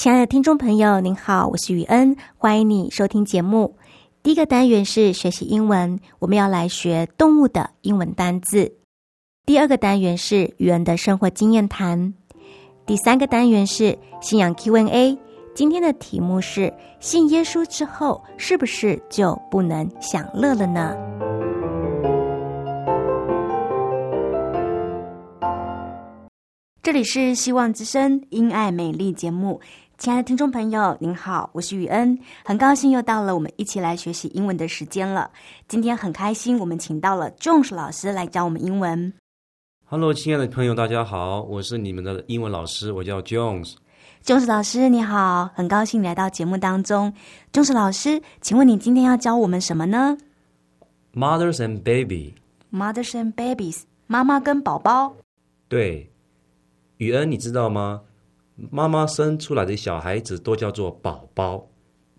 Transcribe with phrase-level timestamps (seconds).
[0.00, 3.76] 亲爱的听众朋友，您好，我是雨恩，欢迎你收听节目。
[4.22, 8.78] 第一个单元是学习英文，我们要来学动物的英文单字。
[9.44, 12.14] 第二个单元是雨恩的生活经验谈。
[12.86, 15.18] 第三个单元是信仰 Q&A。
[15.54, 20.96] 今天的题目是：信耶稣之后，是不是就不能享乐了呢？
[26.82, 29.60] 这里是希望之声因爱美丽节目。
[30.00, 35.30] 亲爱的听众朋友，您好，我是雨恩，很高兴又到了我们一起来学习英文的时间了。
[35.68, 39.12] 今天很开心，我们请到了 Jones 老师来教我们英文。
[39.84, 43.74] Hello，亲爱的朋友，大家好，我是你们的英文老师，我叫 Jones。
[44.24, 47.12] Jones 老师你好，很高兴来到节目当中。
[47.52, 50.16] Jones 老师，请问你今天要教我们什么呢
[51.12, 52.36] ？Mothers and baby。
[52.72, 55.14] Mothers and babies，妈妈跟宝宝。
[55.68, 56.10] 对，
[56.96, 58.00] 雨恩，你知道吗？
[58.70, 61.66] 妈妈生出来的小孩子都叫做宝宝，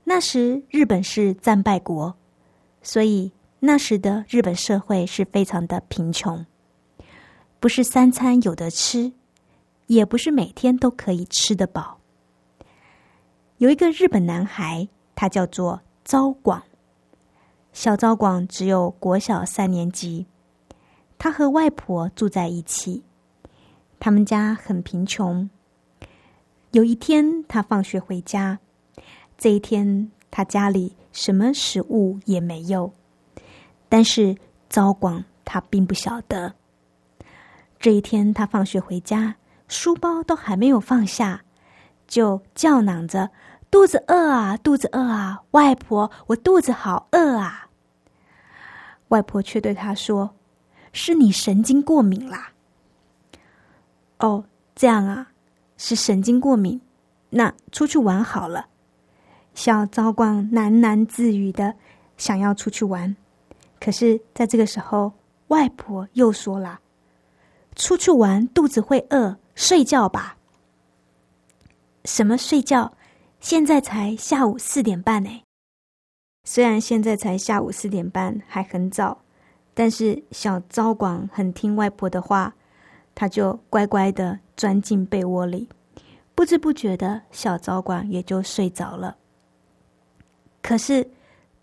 [0.02, 2.12] 那时日本是战败国，
[2.82, 3.30] 所以
[3.60, 6.44] 那时的日本社会是非常的贫穷，
[7.60, 9.12] 不是三餐有得吃，
[9.86, 12.00] 也不是每天都可以吃得饱。
[13.58, 16.60] 有一个日本男孩，他叫做昭广。
[17.74, 20.26] 小昭广只有国小三年级，
[21.18, 23.02] 他和外婆住在一起。
[23.98, 25.50] 他们家很贫穷。
[26.70, 28.60] 有一天，他放学回家，
[29.36, 32.92] 这一天他家里什么食物也没有。
[33.88, 34.36] 但是
[34.70, 36.54] 昭广他并不晓得，
[37.80, 39.34] 这一天他放学回家，
[39.66, 41.42] 书包都还没有放下，
[42.06, 43.30] 就叫嚷着
[43.68, 45.42] ：“肚子饿啊，肚子饿啊！
[45.50, 47.62] 外婆，我肚子好饿啊！”
[49.08, 50.34] 外婆却对他说
[50.92, 52.52] ：“是你神经过敏啦。”
[54.18, 54.44] 哦，
[54.74, 55.30] 这样啊，
[55.76, 56.80] 是神经过敏。
[57.30, 58.66] 那出去玩好了。
[59.54, 61.74] 小昭光喃喃自语的
[62.16, 63.14] 想要出去玩，
[63.80, 65.12] 可是在这个时候，
[65.48, 66.80] 外婆又说了
[67.76, 70.36] ：“出去玩肚子会饿，睡觉吧。”
[72.04, 72.92] 什么睡觉？
[73.40, 75.43] 现在才下午四点半呢。
[76.44, 79.22] 虽然现在才下午四点半，还很早，
[79.72, 82.54] 但是小昭广很听外婆的话。
[83.16, 85.68] 他就乖乖的钻进被窝里，
[86.34, 89.16] 不知不觉的小昭广也就睡着了。
[90.60, 91.08] 可是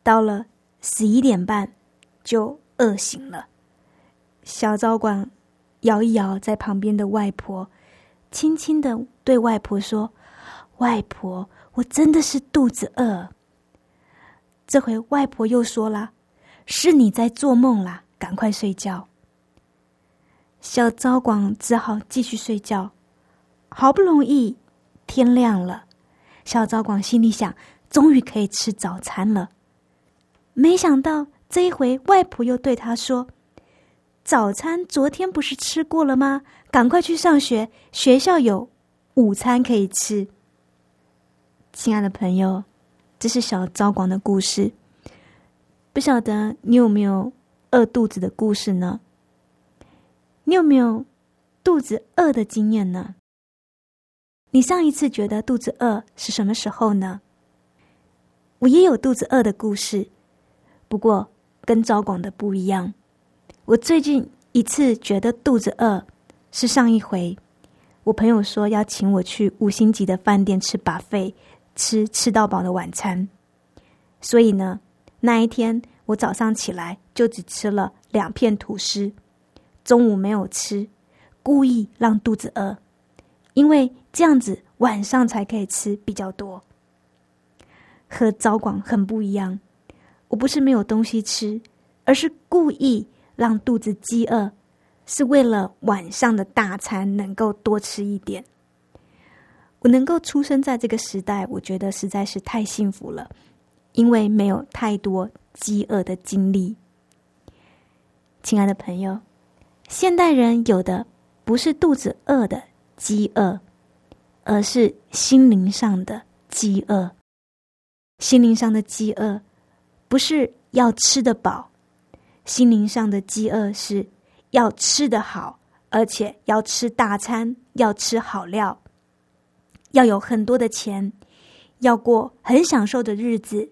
[0.01, 0.45] 到了
[0.79, 1.73] 十一点半，
[2.23, 3.47] 就饿醒了。
[4.43, 5.29] 小昭广
[5.81, 7.69] 摇一摇在旁边的外婆，
[8.31, 10.13] 轻轻的对外婆说
[10.79, 13.27] ：“外婆，我真的是肚子饿。”
[14.71, 16.11] 这回外婆又说了
[16.65, 19.05] ：“是你在做梦啦，赶快睡觉。”
[20.61, 22.89] 小昭广只好继续睡觉。
[23.67, 24.55] 好不容易
[25.07, 25.83] 天亮了，
[26.45, 27.53] 小昭广心里想：
[27.89, 29.49] 终于可以吃早餐了。
[30.53, 33.27] 没想到这一回，外婆又对他说
[34.23, 36.43] ：“早餐昨天不是吃过了吗？
[36.71, 38.69] 赶快去上学，学校有
[39.15, 40.29] 午餐可以吃。”
[41.73, 42.63] 亲爱的朋友，
[43.21, 44.71] 这是小昭广的故事。
[45.93, 47.31] 不晓得你有没有
[47.69, 48.99] 饿肚子的故事呢？
[50.45, 51.05] 你有没有
[51.63, 53.13] 肚子饿的经验呢？
[54.49, 57.21] 你上一次觉得肚子饿是什么时候呢？
[58.57, 60.09] 我也有肚子饿的故事，
[60.87, 61.29] 不过
[61.61, 62.91] 跟昭广的不一样。
[63.65, 66.03] 我最近一次觉得肚子饿
[66.51, 67.37] 是上一回，
[68.03, 71.35] 我朋友说要请我去五星级的饭店吃把费，
[71.75, 73.27] 吃吃到饱的晚餐，
[74.19, 74.79] 所以呢。
[75.23, 79.11] 那一天，我早上起来就只吃了两片吐司，
[79.83, 80.87] 中午没有吃，
[81.43, 82.75] 故意让肚子饿，
[83.53, 86.59] 因为这样子晚上才可以吃比较多。
[88.09, 89.59] 和早广很不一样，
[90.27, 91.61] 我不是没有东西吃，
[92.03, 94.51] 而是故意让肚子饥饿，
[95.05, 98.43] 是为了晚上的大餐能够多吃一点。
[99.81, 103.29] 我能够出生在这个时代，我觉得实在是太幸福了。
[103.93, 106.73] 因为没有太多饥饿的经历，
[108.41, 109.19] 亲爱的朋友，
[109.89, 111.05] 现代人有的
[111.43, 112.63] 不是肚子饿的
[112.95, 113.59] 饥饿，
[114.45, 117.11] 而是心灵上的饥饿。
[118.19, 119.41] 心灵上的饥饿
[120.07, 121.69] 不是要吃得饱，
[122.45, 124.07] 心灵上的饥饿是
[124.51, 125.59] 要吃得好，
[125.89, 128.79] 而且要吃大餐，要吃好料，
[129.91, 131.13] 要有很多的钱，
[131.79, 133.69] 要过很享受的日子。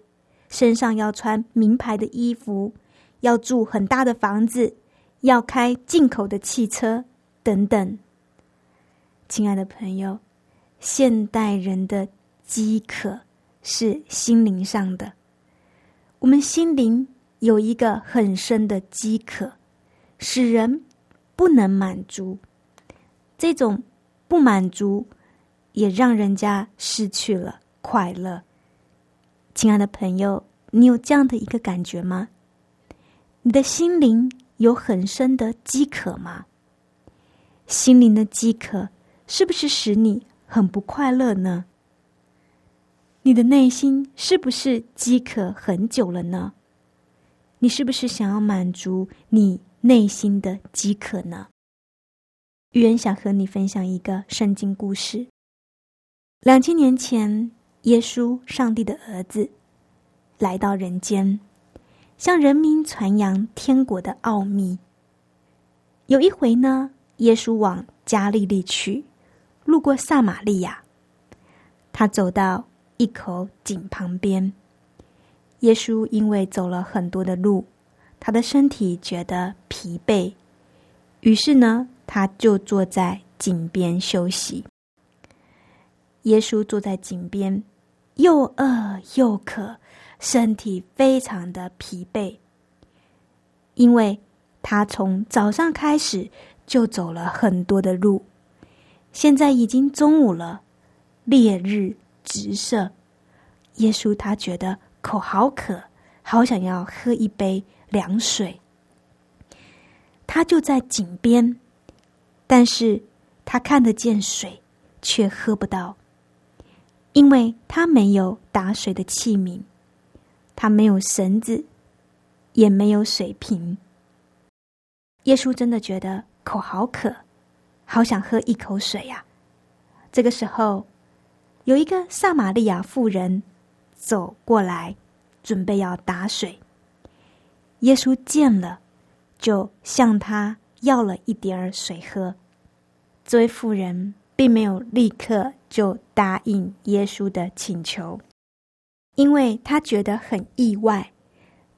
[0.48, 2.74] 身上要穿名牌的衣服，
[3.20, 4.74] 要住很大的房子，
[5.20, 7.04] 要开进口的汽车，
[7.44, 7.98] 等等。
[9.28, 10.18] 亲爱的朋友，
[10.80, 12.08] 现代人的
[12.44, 13.20] 饥渴
[13.62, 15.12] 是心灵上的，
[16.18, 17.06] 我们心灵
[17.38, 19.52] 有一个很深的饥渴，
[20.18, 20.82] 使人
[21.36, 22.38] 不能满足。
[23.38, 23.84] 这种
[24.26, 25.06] 不满足，
[25.80, 28.42] 也让人家失去了快乐。
[29.54, 32.28] 亲爱的朋友，你有这样的一个感觉吗？
[33.40, 36.44] 你的心灵有很深的饥渴吗？
[37.66, 38.90] 心灵的饥渴
[39.26, 41.64] 是不是使你很不快乐呢？
[43.22, 46.52] 你的内心是不是饥渴很久了呢？
[47.60, 51.46] 你是不是想要满足你内心的饥渴呢？
[52.72, 55.26] 玉恩想和你分享一个圣经故事。
[56.42, 57.50] 两千年前。
[57.84, 59.48] 耶稣，上帝的儿子，
[60.36, 61.40] 来到人间，
[62.18, 64.78] 向人民传扬天国的奥秘。
[66.08, 69.02] 有一回呢，耶稣往加利利去，
[69.64, 70.82] 路过撒玛利亚，
[71.90, 72.66] 他走到
[72.98, 74.52] 一口井旁边。
[75.60, 77.64] 耶稣因为走了很多的路，
[78.18, 80.34] 他的身体觉得疲惫，
[81.20, 84.62] 于是呢，他就坐在井边休息。
[86.22, 87.62] 耶稣坐在井边。
[88.16, 89.74] 又饿又渴，
[90.18, 92.36] 身体非常的疲惫，
[93.76, 94.20] 因为
[94.60, 96.28] 他从早上开始
[96.66, 98.22] 就走了很多的路，
[99.10, 100.60] 现在已经中午了，
[101.24, 102.90] 烈日直射。
[103.76, 105.82] 耶稣他觉得口好渴，
[106.22, 108.60] 好想要喝一杯凉水，
[110.26, 111.58] 他就在井边，
[112.46, 113.02] 但是
[113.46, 114.60] 他看得见水，
[115.00, 115.96] 却喝不到。
[117.20, 119.60] 因为他没有打水的器皿，
[120.56, 121.62] 他没有绳子，
[122.54, 123.76] 也没有水瓶。
[125.24, 127.14] 耶稣真的觉得口好渴，
[127.84, 129.22] 好想喝一口水呀。
[130.10, 130.86] 这个时候，
[131.64, 133.42] 有一个撒玛利亚妇人
[133.94, 134.96] 走过来，
[135.42, 136.58] 准备要打水。
[137.80, 138.80] 耶稣见了，
[139.38, 142.34] 就向他要了一点儿水喝。
[143.26, 144.14] 这位妇人。
[144.40, 148.18] 并没有立刻就答应耶稣的请求，
[149.14, 151.12] 因为他觉得很意外，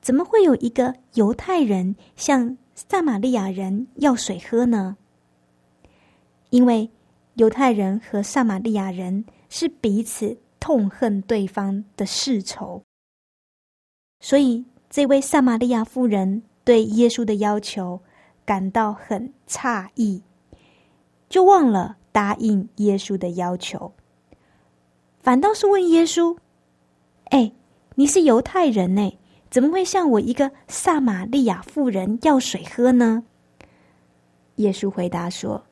[0.00, 4.96] 怎么会有一个犹太人向撒玛利亚人要水喝呢？
[6.50, 6.88] 因为
[7.34, 12.84] 犹太人和撒玛利亚人是彼此痛恨对方的世仇，
[14.20, 18.00] 所以这位撒玛利亚妇人对耶稣的要求
[18.44, 20.22] 感到很诧异，
[21.28, 21.96] 就忘了。
[22.12, 23.92] 答应耶稣的要求，
[25.20, 26.36] 反倒是问耶稣
[27.32, 27.52] ：“哎，
[27.94, 29.18] 你是犹太人呢，
[29.50, 33.24] 怎么会向我一个撒玛利亚妇人要水喝呢？”
[34.56, 35.64] 耶稣回答说：“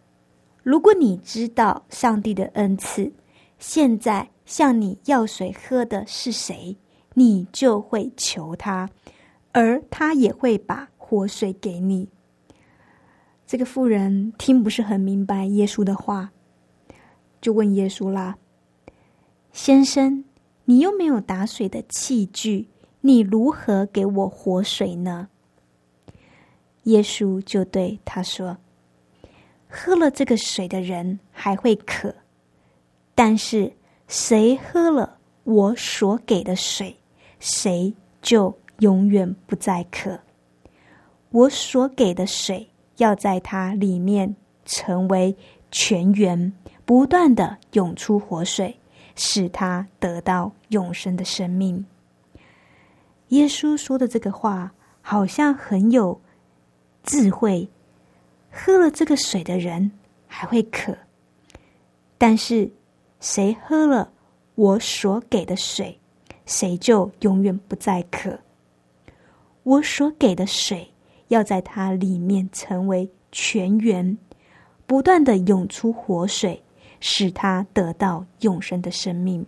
[0.65, 3.13] 如果你知道上帝的恩赐，
[3.59, 6.77] 现在向你要水喝的是谁，
[7.15, 8.89] 你就会求他，
[9.53, 12.09] 而他也会把活水给你。”
[13.50, 16.30] 这个妇人听不是很明白耶稣的话，
[17.40, 18.38] 就问耶稣啦
[19.50, 20.25] ：“先生，
[20.66, 22.69] 你又没有打水的器具，
[23.00, 25.30] 你如何给我活水呢？”
[26.85, 28.57] 耶稣就对他说
[29.69, 32.14] ：“喝了这个水的人还会渴，
[33.16, 33.73] 但是
[34.07, 36.97] 谁喝了我所给的水，
[37.40, 37.92] 谁
[38.23, 40.21] 就永远不再渴。
[41.30, 42.70] 我所给的水
[43.00, 45.37] 要在它里面成为
[45.71, 46.52] 泉源，
[46.85, 48.78] 不断的涌出活水，
[49.16, 51.85] 使它得到永生的生命。”
[53.28, 56.21] 耶稣说的这个话，好像很有。
[57.02, 57.66] 智慧，
[58.50, 59.90] 喝了这个水的人
[60.26, 60.95] 还会渴，
[62.19, 62.71] 但是
[63.21, 64.12] 谁喝了
[64.54, 65.99] 我所给的水，
[66.45, 68.38] 谁就永远不再渴。
[69.62, 70.92] 我所给的水
[71.31, 74.17] 要在它里面成为泉源，
[74.87, 76.63] 不断的涌出活水，
[77.01, 79.45] 使他得到永生的生命。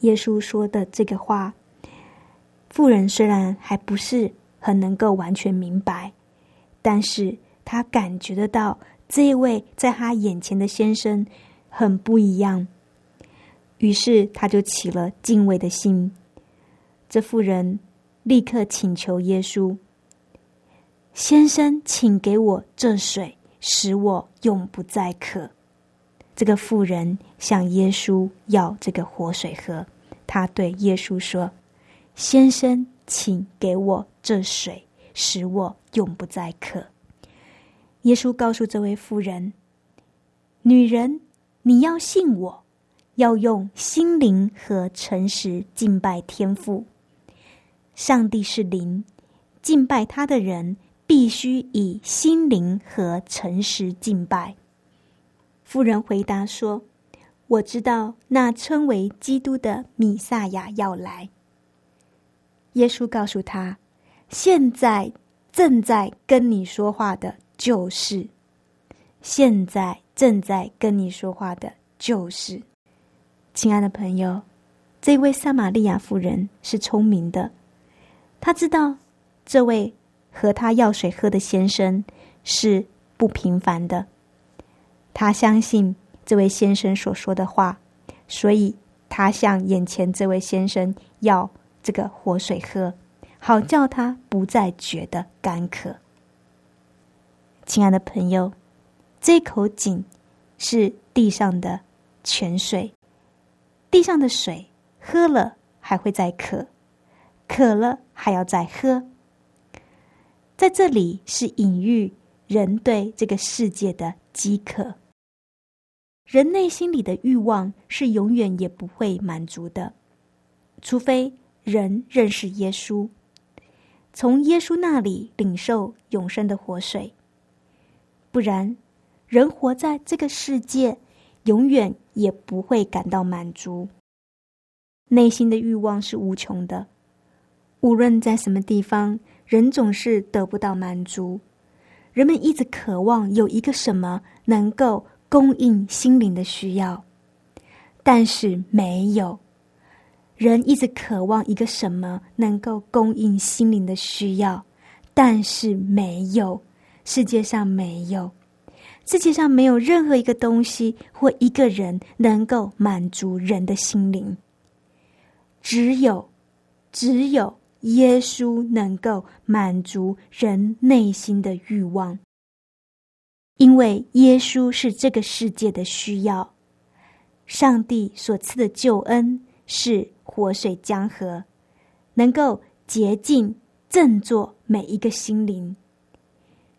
[0.00, 1.52] 耶稣说的这个话，
[2.70, 4.32] 富人虽然还不是。
[4.62, 6.12] 很能够完全明白，
[6.82, 7.34] 但是
[7.64, 11.26] 他感觉得到这一位在他眼前的先生
[11.70, 12.68] 很不一样，
[13.78, 16.12] 于是他就起了敬畏的心。
[17.08, 17.80] 这妇人
[18.22, 19.74] 立刻请求耶稣
[21.20, 25.50] ：“先生，请给我这水，使我永不再渴。”
[26.34, 29.86] 这个妇人向耶稣要这个活水喝，
[30.26, 31.50] 他对耶稣说
[32.16, 36.86] ：“先生。”请给我这水，使我永不再渴。
[38.02, 39.52] 耶稣告诉这位妇人
[40.62, 41.20] ：“女人，
[41.62, 42.62] 你要信我，
[43.16, 46.86] 要用心灵和诚实敬拜天父。
[47.96, 49.04] 上帝是灵，
[49.60, 50.76] 敬拜他的人
[51.10, 54.54] 必须以心灵和诚实敬拜。”
[55.66, 56.80] 妇人回答说
[57.50, 61.28] ：“我知道那称为基督的米撒亚要来。”
[62.74, 63.76] 耶稣告诉他
[64.30, 65.10] ：“现在
[65.50, 68.24] 正在跟你说话的，就是
[69.20, 72.62] 现在正在跟你说话的，就是
[73.52, 74.40] 亲爱的朋友。
[75.00, 77.50] 这位撒玛利亚妇人是聪明的，
[78.40, 78.94] 她知道
[79.44, 79.92] 这位
[80.32, 82.04] 和他要水喝的先生
[82.44, 84.06] 是不平凡的。
[85.14, 87.78] 他相信这位先生所说的话，
[88.26, 88.76] 所以
[89.08, 91.50] 他向眼前这位先生要。”
[91.82, 92.92] 这个活水喝，
[93.38, 95.96] 好叫他不再觉得干渴。
[97.64, 98.52] 亲爱的朋友，
[99.18, 100.04] 这口井
[100.58, 101.80] 是地上的
[102.22, 102.92] 泉水，
[103.90, 104.66] 地上的水
[105.00, 106.66] 喝了还会再渴，
[107.48, 109.04] 渴了还要再喝。
[110.60, 112.12] 在这里是隐喻
[112.46, 114.94] 人对这个世界的饥渴，
[116.26, 119.94] 人内心里的欲望是永远也不会满足的，
[120.82, 121.32] 除非。
[121.64, 123.08] 人认识耶稣，
[124.12, 127.10] 从耶稣那里领受永生的活水。
[128.30, 128.76] 不然，
[129.28, 130.98] 人活在这个世界，
[131.44, 133.88] 永远也不会感到满足。
[135.08, 136.86] 内心的欲望是无穷的，
[137.80, 139.18] 无论在什么地方，
[139.50, 141.40] 人总是得不到满足。
[142.12, 147.02] 人们一直渴望有一个什么能够供应心灵的需要，
[148.04, 149.36] 但是没有。
[150.36, 154.64] 人一直渴望一个什么能够供应心灵的需要，
[155.12, 156.62] 但是没有，
[157.04, 158.30] 世界上没有，
[159.04, 164.36] 世界上没有任何一个东西或一个人能够满足人的心灵。
[165.60, 166.30] 只有，
[166.92, 172.18] 只有耶稣能够满足人内心的欲望，
[173.56, 176.54] 因为耶稣是这个世界的需要，
[177.46, 180.08] 上帝所赐的救恩是。
[180.32, 181.42] 活水江河，
[182.14, 183.52] 能够洁净、
[183.88, 185.74] 振作每一个心灵。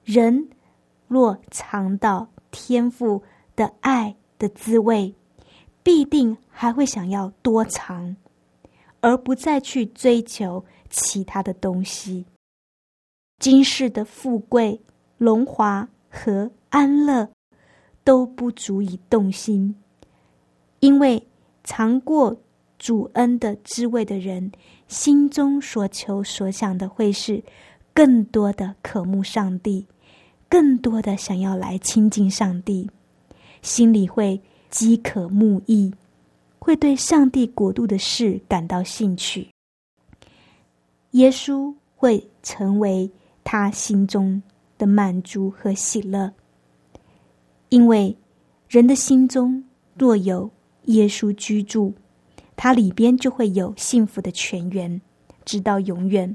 [0.05, 0.47] 人
[1.05, 3.21] 若尝到天赋
[3.53, 5.13] 的爱的滋味，
[5.83, 8.15] 必定还会想要多尝，
[9.01, 12.23] 而不再去追求其他的东西。
[13.39, 14.79] 今世的富贵、
[15.17, 17.27] 荣华和安乐
[18.03, 19.75] 都不足以动心，
[20.81, 21.27] 因为
[21.63, 22.37] 尝过。
[22.83, 24.51] 主恩的滋味的人，
[24.87, 27.43] 心中所求所想的会是
[27.93, 29.85] 更多的渴慕上帝，
[30.49, 32.89] 更多的想要来亲近上帝，
[33.61, 35.93] 心里会饥渴慕义，
[36.57, 39.50] 会对上帝国度的事感到兴趣。
[41.11, 43.11] 耶稣会成为
[43.43, 44.41] 他心中
[44.77, 46.31] 的满足和喜乐，
[47.69, 48.15] 因为
[48.69, 49.63] 人的心中
[49.95, 50.49] 若有
[50.85, 51.93] 耶稣居住，
[52.55, 55.01] 他里边就会有幸福的泉源，
[55.43, 56.33] 直到永远。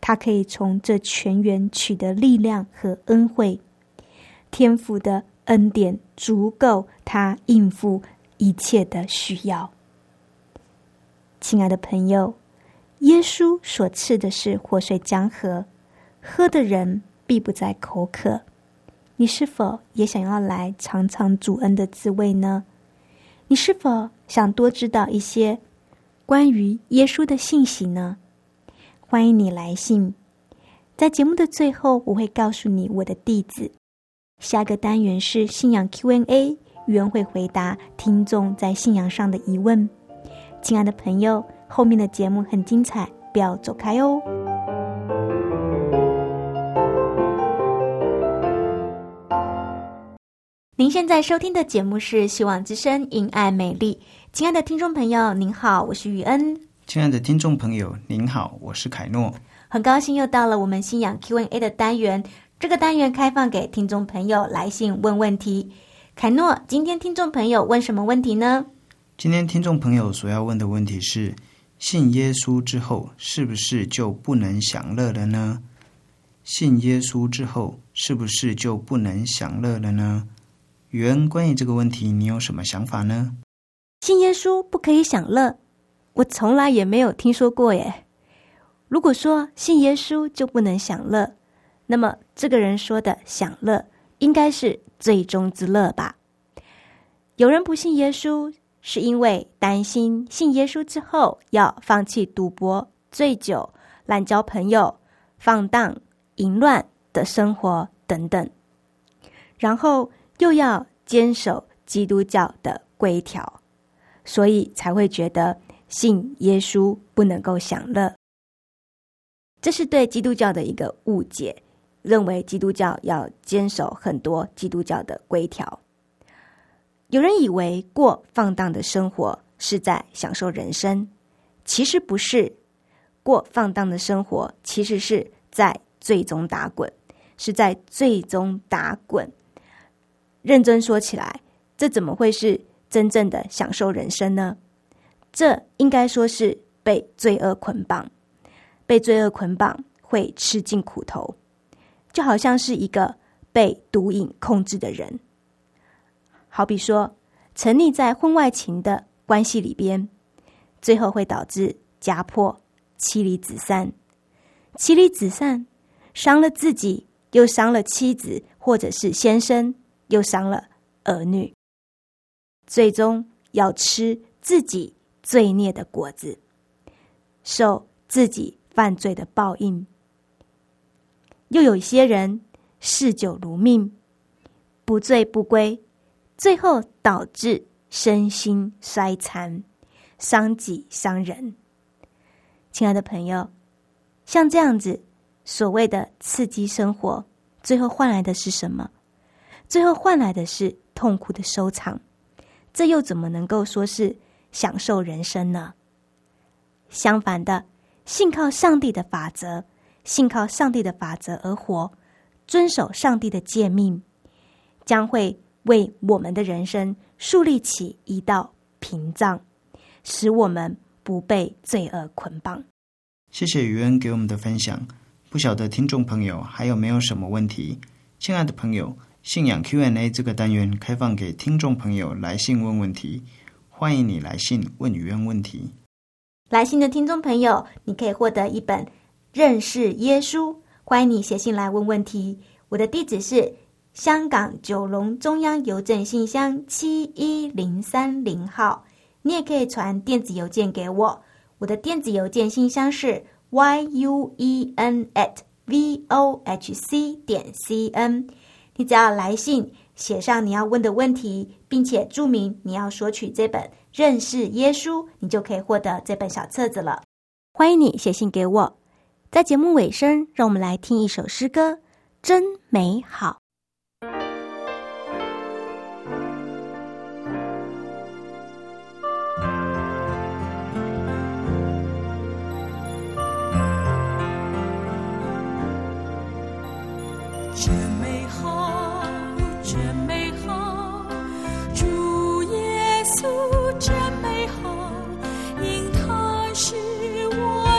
[0.00, 3.60] 他可以从这泉源取得力量和恩惠，
[4.50, 8.02] 天赋的恩典足够他应付
[8.38, 9.70] 一切的需要。
[11.40, 12.32] 亲爱的朋友。
[13.06, 15.64] 耶稣所赐的是活水江河，
[16.20, 18.40] 喝的人必不再口渴。
[19.14, 22.64] 你是否也想要来尝尝主恩的滋味呢？
[23.46, 25.56] 你是否想多知道一些
[26.26, 28.16] 关于耶稣的信息呢？
[28.98, 30.12] 欢迎你来信，
[30.96, 33.70] 在节目的最后，我会告诉你我的地址。
[34.40, 39.88] 下个单元是信仰 Q&A，原会回答听众在信仰上的疑问。
[40.60, 41.44] 亲爱的朋友。
[41.68, 44.20] 后面的节目很精彩，不要走开哦！
[50.78, 53.94] 您现在收听的节目是《希望之声·因爱美丽》。
[54.32, 56.60] 亲爱的听众朋友，您好，我是雨恩。
[56.86, 59.34] 亲爱的听众朋友，您好，我是凯诺。
[59.68, 62.22] 很高兴又到了我们信仰 Q&A 的单元，
[62.60, 65.72] 这个单元开放给听众朋友来信问问题。
[66.14, 68.66] 凯诺，今天听众朋友问什么问题呢？
[69.16, 71.34] 今天听众朋友所要问的问题是。
[71.78, 75.62] 信耶稣之后，是不是就不能享乐了呢？
[76.42, 80.26] 信耶稣之后，是不是就不能享乐了呢？
[80.90, 83.36] 宇恩，关于这个问题，你有什么想法呢？
[84.00, 85.58] 信耶稣不可以享乐，
[86.14, 88.06] 我从来也没有听说过耶。
[88.88, 91.34] 如果说信耶稣就不能享乐，
[91.86, 93.84] 那么这个人说的享乐，
[94.18, 96.16] 应该是最终之乐吧？
[97.36, 98.54] 有人不信耶稣。
[98.88, 103.68] 是因为担心信耶稣之后要放弃赌博、醉酒、
[104.04, 104.96] 滥交朋友、
[105.38, 106.00] 放荡、
[106.36, 108.48] 淫乱的生活等等，
[109.58, 113.60] 然后又要坚守基督教的规条，
[114.24, 118.14] 所以才会觉得信耶稣不能够享乐。
[119.60, 121.60] 这是对基督教的一个误解，
[122.02, 125.80] 认为基督教要坚守很多基督教的规条。
[127.08, 131.08] 有人以为过放荡的生活是在享受人生，
[131.64, 132.52] 其实不是。
[133.22, 136.92] 过放荡的生活其实是在最终打滚，
[137.36, 139.28] 是在最终打滚。
[140.42, 141.40] 认真说起来，
[141.76, 144.56] 这怎么会是真正的享受人生呢？
[145.32, 148.08] 这应该说是被罪恶捆绑，
[148.86, 151.34] 被罪恶捆绑会吃尽苦头，
[152.12, 153.12] 就好像是一个
[153.52, 155.18] 被毒瘾控制的人。
[156.56, 157.14] 好比说，
[157.54, 160.08] 沉溺在婚外情的关系里边，
[160.80, 162.58] 最后会导致家破、
[162.96, 163.92] 妻离子散。
[164.76, 165.66] 妻离子散，
[166.14, 169.74] 伤了自己，又伤了妻子，或者是先生，
[170.06, 170.66] 又伤了
[171.04, 171.54] 儿女，
[172.66, 176.38] 最终要吃自己罪孽的果子，
[177.44, 179.86] 受自己犯罪的报应。
[181.48, 182.40] 又有一些人
[182.80, 183.94] 嗜酒如命，
[184.86, 185.78] 不醉不归。
[186.36, 189.64] 最后导致身心衰残，
[190.18, 191.54] 伤己伤人。
[192.70, 193.48] 亲爱的朋友，
[194.26, 195.02] 像这样子
[195.46, 197.24] 所谓的刺激生活，
[197.62, 198.90] 最后换来的是什么？
[199.66, 201.98] 最后换来的是痛苦的收场。
[202.74, 204.14] 这又怎么能够说是
[204.52, 205.72] 享受人生呢？
[206.90, 207.64] 相反的，
[208.04, 209.64] 信靠上帝的法则，
[210.04, 211.90] 信靠上帝的法则而活，
[212.46, 214.02] 遵守上帝的诫命，
[214.84, 215.40] 将会。
[215.66, 219.40] 为我们的人生树立起一道屏障，
[220.04, 222.62] 使我们不被罪恶捆绑。
[223.30, 224.86] 谢谢余恩给我们的分享。
[225.28, 227.78] 不晓得听众朋友还有没有什么问题？
[228.18, 233.22] 亲爱的朋友，信仰 Q&A 这个单元开放给听众朋友来信问问题，
[233.68, 235.70] 欢迎你来信问余恩问题。
[236.48, 238.84] 来信的听众朋友，你可以获得一本
[239.32, 242.38] 《认识耶稣》，欢迎你写信来问问题。
[242.68, 243.56] 我的地址是。
[243.96, 248.84] 香港九龙中央邮政信箱七一零三零号，
[249.22, 251.22] 你也可以传电子邮件给我。
[251.56, 258.28] 我的电子邮件信箱是 y u e n at v o h c 点 c n。
[258.76, 263.62] 你只要来信写上你要问的问题，并且注明你要索取这本
[263.94, 267.02] 《认识耶稣》，你就可以获得这本小册子了。
[267.54, 268.76] 欢迎你写信给我。
[269.30, 271.78] 在节目尾声，让我们来听一首诗歌。
[272.20, 273.38] 真美好。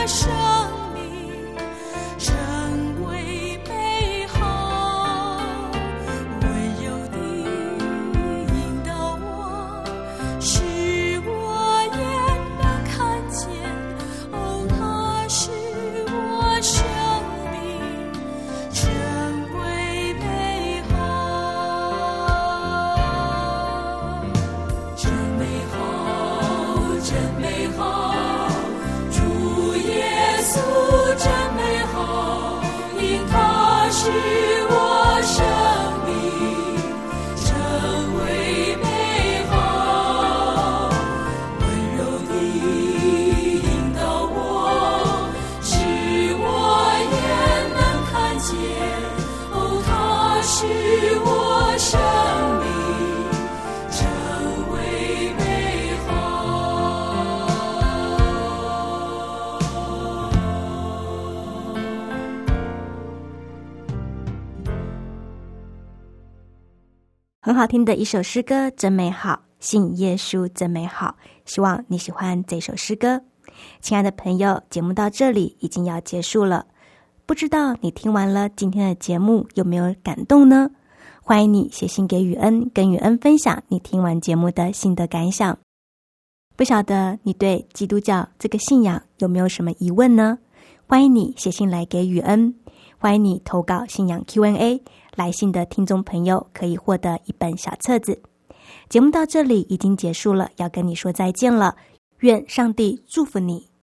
[0.08, 0.47] 我
[67.48, 71.16] 很好听的一首诗歌，真美好，信耶稣真美好。
[71.46, 73.22] 希望你喜欢这首诗歌，
[73.80, 74.62] 亲爱的朋友。
[74.70, 76.66] 节目到这里已经要结束了，
[77.26, 80.70] 不知道你听完了今天的节目有没有感动呢？
[81.24, 85.58] 欢迎你写信给雨恩，跟雨恩分享你听完节目的心得感想。
[86.58, 90.38] 不晓得你对基督教这个信仰有没有什么疑问呢？
[90.86, 92.54] 欢迎你写信来给雨恩，
[92.98, 94.82] 欢迎你投稿信仰 Q&A。
[95.18, 98.22] 来信的听众朋友可以获得一本小册子。
[98.88, 101.76] 节目到这里已经结束了，要跟你说再见了。
[102.20, 103.77] 愿上帝祝福你。